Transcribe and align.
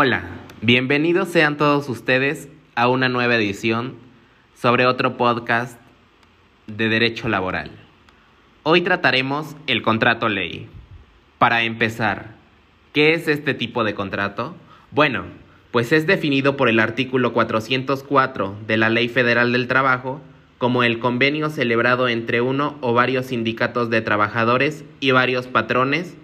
Hola, 0.00 0.22
bienvenidos 0.62 1.26
sean 1.26 1.56
todos 1.56 1.88
ustedes 1.88 2.48
a 2.76 2.86
una 2.86 3.08
nueva 3.08 3.34
edición 3.34 3.96
sobre 4.54 4.86
otro 4.86 5.16
podcast 5.16 5.76
de 6.68 6.88
derecho 6.88 7.28
laboral. 7.28 7.72
Hoy 8.62 8.82
trataremos 8.82 9.56
el 9.66 9.82
contrato 9.82 10.28
ley. 10.28 10.68
Para 11.38 11.64
empezar, 11.64 12.36
¿qué 12.92 13.12
es 13.12 13.26
este 13.26 13.54
tipo 13.54 13.82
de 13.82 13.94
contrato? 13.94 14.54
Bueno, 14.92 15.24
pues 15.72 15.90
es 15.90 16.06
definido 16.06 16.56
por 16.56 16.68
el 16.68 16.78
artículo 16.78 17.32
404 17.32 18.54
de 18.68 18.76
la 18.76 18.90
Ley 18.90 19.08
Federal 19.08 19.50
del 19.50 19.66
Trabajo 19.66 20.20
como 20.58 20.84
el 20.84 21.00
convenio 21.00 21.50
celebrado 21.50 22.06
entre 22.06 22.40
uno 22.40 22.78
o 22.82 22.94
varios 22.94 23.26
sindicatos 23.26 23.90
de 23.90 24.00
trabajadores 24.00 24.84
y 25.00 25.10
varios 25.10 25.48
patrones 25.48 26.16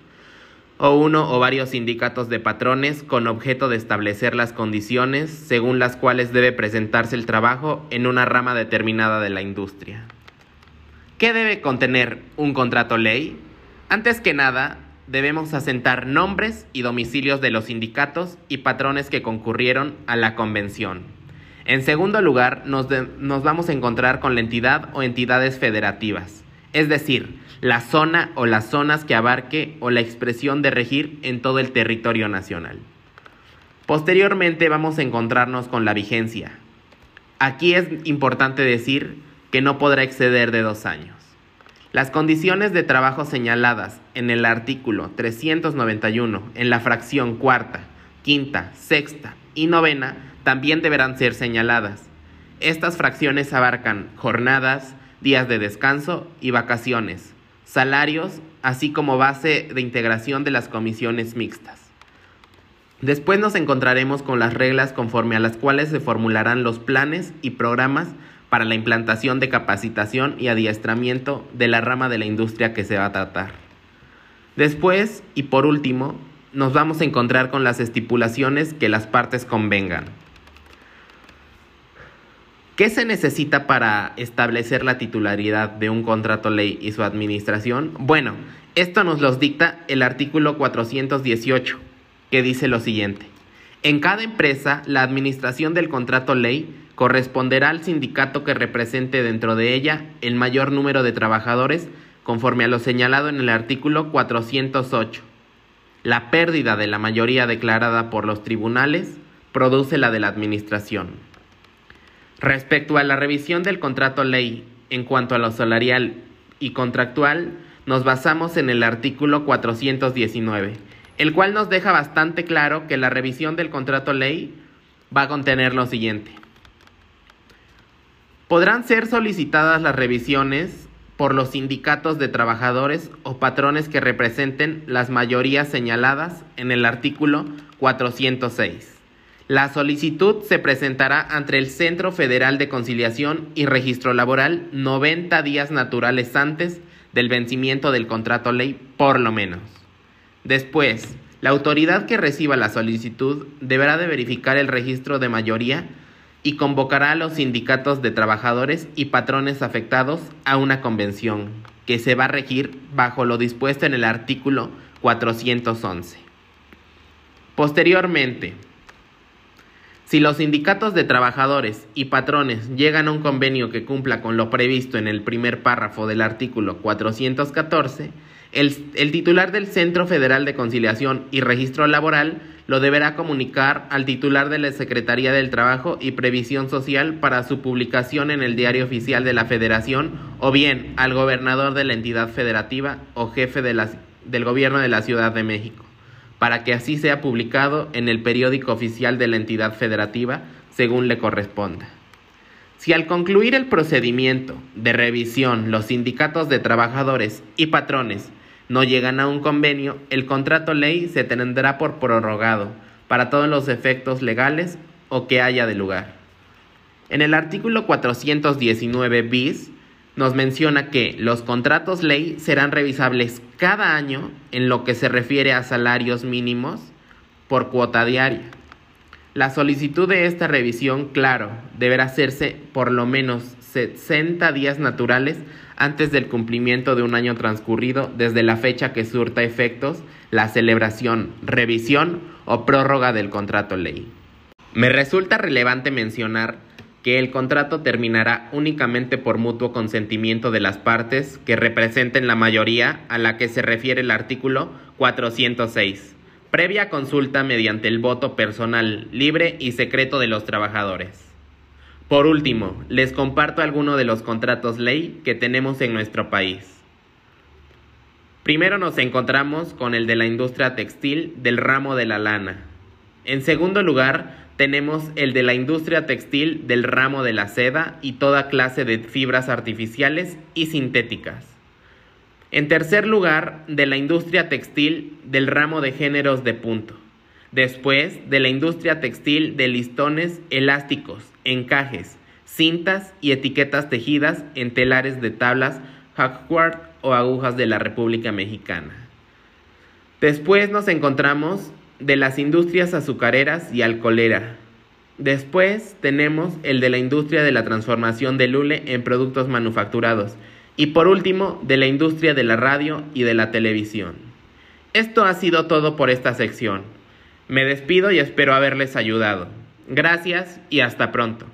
o 0.78 0.96
uno 0.96 1.30
o 1.30 1.38
varios 1.38 1.70
sindicatos 1.70 2.28
de 2.28 2.40
patrones 2.40 3.02
con 3.02 3.26
objeto 3.26 3.68
de 3.68 3.76
establecer 3.76 4.34
las 4.34 4.52
condiciones 4.52 5.30
según 5.30 5.78
las 5.78 5.96
cuales 5.96 6.32
debe 6.32 6.52
presentarse 6.52 7.16
el 7.16 7.26
trabajo 7.26 7.86
en 7.90 8.06
una 8.06 8.24
rama 8.24 8.54
determinada 8.54 9.20
de 9.20 9.30
la 9.30 9.42
industria. 9.42 10.04
¿Qué 11.18 11.32
debe 11.32 11.60
contener 11.60 12.18
un 12.36 12.54
contrato 12.54 12.98
ley? 12.98 13.38
Antes 13.88 14.20
que 14.20 14.34
nada, 14.34 14.78
debemos 15.06 15.54
asentar 15.54 16.06
nombres 16.06 16.66
y 16.72 16.82
domicilios 16.82 17.40
de 17.40 17.50
los 17.50 17.66
sindicatos 17.66 18.38
y 18.48 18.58
patrones 18.58 19.10
que 19.10 19.22
concurrieron 19.22 19.94
a 20.06 20.16
la 20.16 20.34
convención. 20.34 21.02
En 21.66 21.82
segundo 21.82 22.20
lugar, 22.20 22.64
nos, 22.66 22.88
nos, 23.18 23.42
vamos 23.42 23.68
a 23.68 23.72
encontrar 23.72 24.20
con 24.20 24.34
la 24.34 24.40
entidad 24.40 24.90
o 24.92 25.02
entidades 25.02 25.58
federativas, 25.58 26.43
es 26.74 26.90
decir, 26.90 27.38
la 27.62 27.80
zona 27.80 28.30
o 28.34 28.44
las 28.44 28.68
zonas 28.68 29.04
que 29.04 29.14
abarque 29.14 29.78
o 29.80 29.90
la 29.90 30.00
expresión 30.00 30.60
de 30.60 30.70
regir 30.70 31.18
en 31.22 31.40
todo 31.40 31.60
el 31.60 31.72
territorio 31.72 32.28
nacional. 32.28 32.78
Posteriormente 33.86 34.68
vamos 34.68 34.98
a 34.98 35.02
encontrarnos 35.02 35.68
con 35.68 35.86
la 35.86 35.94
vigencia. 35.94 36.52
Aquí 37.38 37.74
es 37.74 37.86
importante 38.04 38.62
decir 38.62 39.16
que 39.50 39.62
no 39.62 39.78
podrá 39.78 40.02
exceder 40.02 40.50
de 40.50 40.62
dos 40.62 40.84
años. 40.84 41.14
Las 41.92 42.10
condiciones 42.10 42.72
de 42.72 42.82
trabajo 42.82 43.24
señaladas 43.24 44.00
en 44.14 44.28
el 44.28 44.44
artículo 44.44 45.12
391 45.14 46.42
en 46.56 46.70
la 46.70 46.80
fracción 46.80 47.36
cuarta, 47.36 47.84
quinta, 48.22 48.72
sexta 48.74 49.36
y 49.54 49.68
novena 49.68 50.16
también 50.42 50.82
deberán 50.82 51.16
ser 51.16 51.34
señaladas. 51.34 52.02
Estas 52.58 52.96
fracciones 52.96 53.52
abarcan 53.52 54.08
jornadas, 54.16 54.96
días 55.20 55.48
de 55.48 55.58
descanso 55.58 56.26
y 56.40 56.50
vacaciones, 56.50 57.32
salarios, 57.64 58.40
así 58.62 58.92
como 58.92 59.18
base 59.18 59.68
de 59.74 59.80
integración 59.80 60.44
de 60.44 60.50
las 60.50 60.68
comisiones 60.68 61.36
mixtas. 61.36 61.80
Después 63.00 63.38
nos 63.38 63.54
encontraremos 63.54 64.22
con 64.22 64.38
las 64.38 64.54
reglas 64.54 64.92
conforme 64.92 65.36
a 65.36 65.40
las 65.40 65.56
cuales 65.56 65.90
se 65.90 66.00
formularán 66.00 66.62
los 66.62 66.78
planes 66.78 67.32
y 67.42 67.50
programas 67.50 68.08
para 68.48 68.64
la 68.64 68.74
implantación 68.74 69.40
de 69.40 69.48
capacitación 69.48 70.36
y 70.38 70.48
adiestramiento 70.48 71.46
de 71.52 71.68
la 71.68 71.80
rama 71.80 72.08
de 72.08 72.18
la 72.18 72.24
industria 72.24 72.72
que 72.72 72.84
se 72.84 72.96
va 72.96 73.06
a 73.06 73.12
tratar. 73.12 73.52
Después, 74.56 75.22
y 75.34 75.44
por 75.44 75.66
último, 75.66 76.14
nos 76.52 76.72
vamos 76.72 77.00
a 77.00 77.04
encontrar 77.04 77.50
con 77.50 77.64
las 77.64 77.80
estipulaciones 77.80 78.72
que 78.72 78.88
las 78.88 79.06
partes 79.06 79.44
convengan. 79.44 80.04
¿Qué 82.76 82.90
se 82.90 83.04
necesita 83.04 83.68
para 83.68 84.14
establecer 84.16 84.84
la 84.84 84.98
titularidad 84.98 85.68
de 85.68 85.90
un 85.90 86.02
contrato 86.02 86.50
ley 86.50 86.76
y 86.82 86.90
su 86.90 87.04
administración? 87.04 87.92
Bueno, 88.00 88.34
esto 88.74 89.04
nos 89.04 89.20
los 89.20 89.38
dicta 89.38 89.78
el 89.86 90.02
artículo 90.02 90.58
418, 90.58 91.78
que 92.32 92.42
dice 92.42 92.66
lo 92.66 92.80
siguiente. 92.80 93.26
En 93.84 94.00
cada 94.00 94.24
empresa, 94.24 94.82
la 94.86 95.02
administración 95.02 95.72
del 95.72 95.88
contrato 95.88 96.34
ley 96.34 96.74
corresponderá 96.96 97.68
al 97.68 97.84
sindicato 97.84 98.42
que 98.42 98.54
represente 98.54 99.22
dentro 99.22 99.54
de 99.54 99.74
ella 99.74 100.06
el 100.20 100.34
mayor 100.34 100.72
número 100.72 101.04
de 101.04 101.12
trabajadores 101.12 101.86
conforme 102.24 102.64
a 102.64 102.68
lo 102.68 102.80
señalado 102.80 103.28
en 103.28 103.36
el 103.36 103.50
artículo 103.50 104.10
408. 104.10 105.22
La 106.02 106.32
pérdida 106.32 106.74
de 106.76 106.88
la 106.88 106.98
mayoría 106.98 107.46
declarada 107.46 108.10
por 108.10 108.26
los 108.26 108.42
tribunales 108.42 109.16
produce 109.52 109.96
la 109.96 110.10
de 110.10 110.18
la 110.18 110.26
Administración. 110.26 111.33
Respecto 112.44 112.98
a 112.98 113.04
la 113.04 113.16
revisión 113.16 113.62
del 113.62 113.78
contrato 113.78 114.22
ley 114.22 114.64
en 114.90 115.04
cuanto 115.04 115.34
a 115.34 115.38
lo 115.38 115.50
salarial 115.50 116.16
y 116.60 116.72
contractual, 116.72 117.52
nos 117.86 118.04
basamos 118.04 118.58
en 118.58 118.68
el 118.68 118.82
artículo 118.82 119.46
419, 119.46 120.74
el 121.16 121.32
cual 121.32 121.54
nos 121.54 121.70
deja 121.70 121.90
bastante 121.90 122.44
claro 122.44 122.86
que 122.86 122.98
la 122.98 123.08
revisión 123.08 123.56
del 123.56 123.70
contrato 123.70 124.12
ley 124.12 124.54
va 125.16 125.22
a 125.22 125.28
contener 125.28 125.74
lo 125.74 125.86
siguiente. 125.86 126.32
Podrán 128.46 128.84
ser 128.84 129.06
solicitadas 129.06 129.80
las 129.80 129.94
revisiones 129.94 130.86
por 131.16 131.34
los 131.34 131.52
sindicatos 131.52 132.18
de 132.18 132.28
trabajadores 132.28 133.10
o 133.22 133.38
patrones 133.38 133.88
que 133.88 134.00
representen 134.00 134.84
las 134.86 135.08
mayorías 135.08 135.68
señaladas 135.68 136.44
en 136.58 136.72
el 136.72 136.84
artículo 136.84 137.46
406. 137.78 138.93
La 139.46 139.70
solicitud 139.70 140.42
se 140.42 140.58
presentará 140.58 141.20
ante 141.20 141.58
el 141.58 141.68
Centro 141.68 142.12
Federal 142.12 142.56
de 142.56 142.70
Conciliación 142.70 143.50
y 143.54 143.66
Registro 143.66 144.14
Laboral 144.14 144.68
90 144.72 145.42
días 145.42 145.70
naturales 145.70 146.34
antes 146.34 146.80
del 147.12 147.28
vencimiento 147.28 147.92
del 147.92 148.06
contrato 148.06 148.52
ley, 148.52 148.80
por 148.96 149.20
lo 149.20 149.32
menos. 149.32 149.60
Después, 150.44 151.14
la 151.42 151.50
autoridad 151.50 152.06
que 152.06 152.16
reciba 152.16 152.56
la 152.56 152.70
solicitud 152.70 153.46
deberá 153.60 153.98
de 153.98 154.06
verificar 154.06 154.56
el 154.56 154.66
registro 154.66 155.18
de 155.18 155.28
mayoría 155.28 155.88
y 156.42 156.56
convocará 156.56 157.10
a 157.10 157.14
los 157.14 157.34
sindicatos 157.34 158.00
de 158.00 158.12
trabajadores 158.12 158.88
y 158.96 159.06
patrones 159.06 159.60
afectados 159.60 160.22
a 160.46 160.56
una 160.56 160.80
convención 160.80 161.50
que 161.84 161.98
se 161.98 162.14
va 162.14 162.24
a 162.24 162.28
regir 162.28 162.78
bajo 162.94 163.26
lo 163.26 163.36
dispuesto 163.36 163.84
en 163.84 163.92
el 163.92 164.04
artículo 164.04 164.70
411. 165.02 166.18
Posteriormente, 167.54 168.54
si 170.14 170.20
los 170.20 170.36
sindicatos 170.36 170.94
de 170.94 171.02
trabajadores 171.02 171.88
y 171.96 172.04
patrones 172.04 172.68
llegan 172.76 173.08
a 173.08 173.10
un 173.10 173.18
convenio 173.18 173.70
que 173.70 173.84
cumpla 173.84 174.22
con 174.22 174.36
lo 174.36 174.48
previsto 174.48 174.96
en 174.96 175.08
el 175.08 175.22
primer 175.22 175.64
párrafo 175.64 176.06
del 176.06 176.20
artículo 176.20 176.76
414, 176.76 178.12
el, 178.52 178.76
el, 178.94 179.10
titular 179.10 179.50
del 179.50 179.66
Centro 179.66 180.06
Federal 180.06 180.44
de 180.44 180.54
Conciliación 180.54 181.24
y 181.32 181.40
Registro 181.40 181.88
Laboral 181.88 182.42
lo 182.68 182.78
deberá 182.78 183.16
comunicar 183.16 183.88
al 183.90 184.04
titular 184.04 184.50
de 184.50 184.60
la 184.60 184.70
Secretaría 184.70 185.32
del 185.32 185.50
Trabajo 185.50 185.98
y 186.00 186.12
Previsión 186.12 186.70
Social 186.70 187.14
para 187.14 187.42
su 187.42 187.58
publicación 187.58 188.30
en 188.30 188.44
el 188.44 188.54
Diario 188.54 188.84
Oficial 188.84 189.24
de 189.24 189.34
la 189.34 189.46
Federación 189.46 190.12
o 190.38 190.52
bien 190.52 190.92
al 190.96 191.12
gobernador 191.12 191.74
de 191.74 191.82
la 191.82 191.94
entidad 191.94 192.28
federativa 192.28 192.98
o 193.14 193.32
jefe 193.32 193.62
del 193.62 194.44
gobierno 194.44 194.78
de 194.78 194.88
la 194.88 195.02
Ciudad 195.02 195.32
de 195.32 195.42
México, 195.42 195.83
para 196.44 196.62
que 196.62 196.74
así 196.74 196.98
sea 196.98 197.22
publicado 197.22 197.88
en 197.94 198.06
el 198.06 198.20
periódico 198.20 198.70
oficial 198.70 199.16
de 199.16 199.28
la 199.28 199.36
entidad 199.36 199.76
federativa 199.78 200.42
según 200.68 201.08
le 201.08 201.16
corresponda. 201.16 201.88
Si 202.76 202.92
al 202.92 203.06
concluir 203.06 203.54
el 203.54 203.64
procedimiento 203.64 204.54
de 204.74 204.92
revisión 204.92 205.70
los 205.70 205.86
sindicatos 205.86 206.50
de 206.50 206.58
trabajadores 206.58 207.42
y 207.56 207.68
patrones 207.68 208.28
no 208.68 208.84
llegan 208.84 209.20
a 209.20 209.26
un 209.26 209.40
convenio, 209.40 209.96
el 210.10 210.26
contrato 210.26 210.74
ley 210.74 211.08
se 211.08 211.24
tendrá 211.24 211.78
por 211.78 211.94
prorrogado 211.94 212.72
para 213.08 213.30
todos 213.30 213.48
los 213.48 213.68
efectos 213.68 214.20
legales 214.20 214.76
o 215.08 215.26
que 215.26 215.40
haya 215.40 215.66
de 215.66 215.74
lugar. 215.74 216.12
En 217.08 217.22
el 217.22 217.32
artículo 217.32 217.86
419 217.86 219.22
bis 219.22 219.70
nos 220.16 220.34
menciona 220.34 220.90
que 220.90 221.16
los 221.18 221.42
contratos 221.42 222.02
ley 222.02 222.36
serán 222.38 222.72
revisables 222.72 223.42
cada 223.56 223.96
año 223.96 224.30
en 224.52 224.68
lo 224.68 224.84
que 224.84 224.94
se 224.94 225.08
refiere 225.08 225.52
a 225.52 225.62
salarios 225.62 226.24
mínimos 226.24 226.80
por 227.48 227.70
cuota 227.70 228.04
diaria. 228.04 228.42
La 229.34 229.50
solicitud 229.50 230.08
de 230.08 230.26
esta 230.26 230.46
revisión, 230.46 231.08
claro, 231.08 231.50
deberá 231.76 232.04
hacerse 232.04 232.56
por 232.72 232.92
lo 232.92 233.04
menos 233.04 233.42
60 233.72 234.52
días 234.52 234.78
naturales 234.78 235.38
antes 235.76 236.12
del 236.12 236.28
cumplimiento 236.28 236.94
de 236.94 237.02
un 237.02 237.16
año 237.16 237.34
transcurrido 237.34 238.08
desde 238.16 238.44
la 238.44 238.56
fecha 238.56 238.92
que 238.92 239.04
surta 239.04 239.42
efectos 239.42 240.04
la 240.30 240.48
celebración, 240.48 241.30
revisión 241.42 242.20
o 242.44 242.64
prórroga 242.64 243.12
del 243.12 243.30
contrato 243.30 243.76
ley. 243.76 244.06
Me 244.72 244.88
resulta 244.88 245.38
relevante 245.38 245.90
mencionar 245.90 246.58
que 247.04 247.18
el 247.18 247.30
contrato 247.30 247.82
terminará 247.82 248.48
únicamente 248.50 249.18
por 249.18 249.36
mutuo 249.36 249.74
consentimiento 249.74 250.50
de 250.50 250.60
las 250.60 250.78
partes 250.78 251.38
que 251.44 251.54
representen 251.54 252.26
la 252.26 252.34
mayoría 252.34 253.02
a 253.10 253.18
la 253.18 253.36
que 253.36 253.48
se 253.48 253.60
refiere 253.60 254.00
el 254.00 254.10
artículo 254.10 254.72
406, 254.96 256.16
previa 256.50 256.88
consulta 256.88 257.44
mediante 257.44 257.88
el 257.88 257.98
voto 257.98 258.36
personal 258.36 259.06
libre 259.12 259.56
y 259.60 259.72
secreto 259.72 260.18
de 260.18 260.28
los 260.28 260.46
trabajadores. 260.46 261.30
Por 262.08 262.26
último, 262.26 262.82
les 262.88 263.12
comparto 263.12 263.60
algunos 263.60 263.98
de 263.98 264.04
los 264.04 264.22
contratos 264.22 264.78
ley 264.78 265.20
que 265.24 265.34
tenemos 265.34 265.82
en 265.82 265.92
nuestro 265.92 266.30
país. 266.30 266.80
Primero 268.44 268.78
nos 268.78 268.96
encontramos 268.96 269.74
con 269.74 269.94
el 269.94 270.06
de 270.06 270.16
la 270.16 270.24
industria 270.24 270.74
textil 270.74 271.34
del 271.36 271.58
ramo 271.58 271.96
de 271.96 272.06
la 272.06 272.18
lana. 272.18 272.62
En 273.26 273.42
segundo 273.42 273.82
lugar, 273.82 274.43
tenemos 274.56 275.10
el 275.16 275.32
de 275.32 275.42
la 275.42 275.54
industria 275.54 276.06
textil 276.06 276.66
del 276.66 276.84
ramo 276.84 277.22
de 277.22 277.32
la 277.32 277.48
seda 277.48 277.98
y 278.02 278.14
toda 278.14 278.48
clase 278.48 278.84
de 278.84 278.98
fibras 278.98 279.48
artificiales 279.48 280.38
y 280.54 280.66
sintéticas. 280.66 281.44
En 282.52 282.68
tercer 282.68 283.06
lugar, 283.06 283.64
de 283.66 283.86
la 283.86 283.96
industria 283.96 284.48
textil 284.48 285.18
del 285.24 285.48
ramo 285.48 285.80
de 285.80 285.90
géneros 285.90 286.44
de 286.44 286.54
punto. 286.54 286.94
Después, 287.50 288.30
de 288.30 288.38
la 288.38 288.48
industria 288.48 289.00
textil 289.00 289.56
de 289.56 289.68
listones 289.68 290.40
elásticos, 290.50 291.24
encajes, 291.42 292.16
cintas 292.44 293.12
y 293.20 293.32
etiquetas 293.32 293.90
tejidas 293.90 294.44
en 294.54 294.72
telares 294.72 295.20
de 295.20 295.30
tablas, 295.30 295.80
jacquard 296.16 296.78
o 297.00 297.12
agujas 297.12 297.56
de 297.56 297.66
la 297.66 297.80
República 297.80 298.30
Mexicana. 298.30 298.94
Después 300.20 300.70
nos 300.70 300.86
encontramos 300.86 301.72
de 302.00 302.16
las 302.16 302.38
industrias 302.38 302.94
azucareras 302.94 303.72
y 303.72 303.82
alcoholera. 303.82 304.56
Después 305.18 305.96
tenemos 306.00 306.54
el 306.62 306.80
de 306.80 306.90
la 306.90 306.98
industria 306.98 307.42
de 307.42 307.52
la 307.52 307.64
transformación 307.64 308.36
del 308.36 308.56
hule 308.56 308.82
en 308.86 309.04
productos 309.04 309.48
manufacturados 309.48 310.36
y 310.76 310.86
por 310.86 311.06
último, 311.06 311.60
de 311.62 311.76
la 311.76 311.86
industria 311.86 312.34
de 312.34 312.44
la 312.44 312.56
radio 312.56 313.02
y 313.14 313.22
de 313.22 313.34
la 313.34 313.50
televisión. 313.50 314.16
Esto 314.92 315.24
ha 315.24 315.34
sido 315.34 315.66
todo 315.66 315.96
por 315.96 316.10
esta 316.10 316.34
sección. 316.34 316.82
Me 317.48 317.64
despido 317.64 318.10
y 318.10 318.18
espero 318.18 318.54
haberles 318.54 318.96
ayudado. 318.96 319.48
Gracias 319.88 320.60
y 320.70 320.80
hasta 320.80 321.12
pronto. 321.12 321.46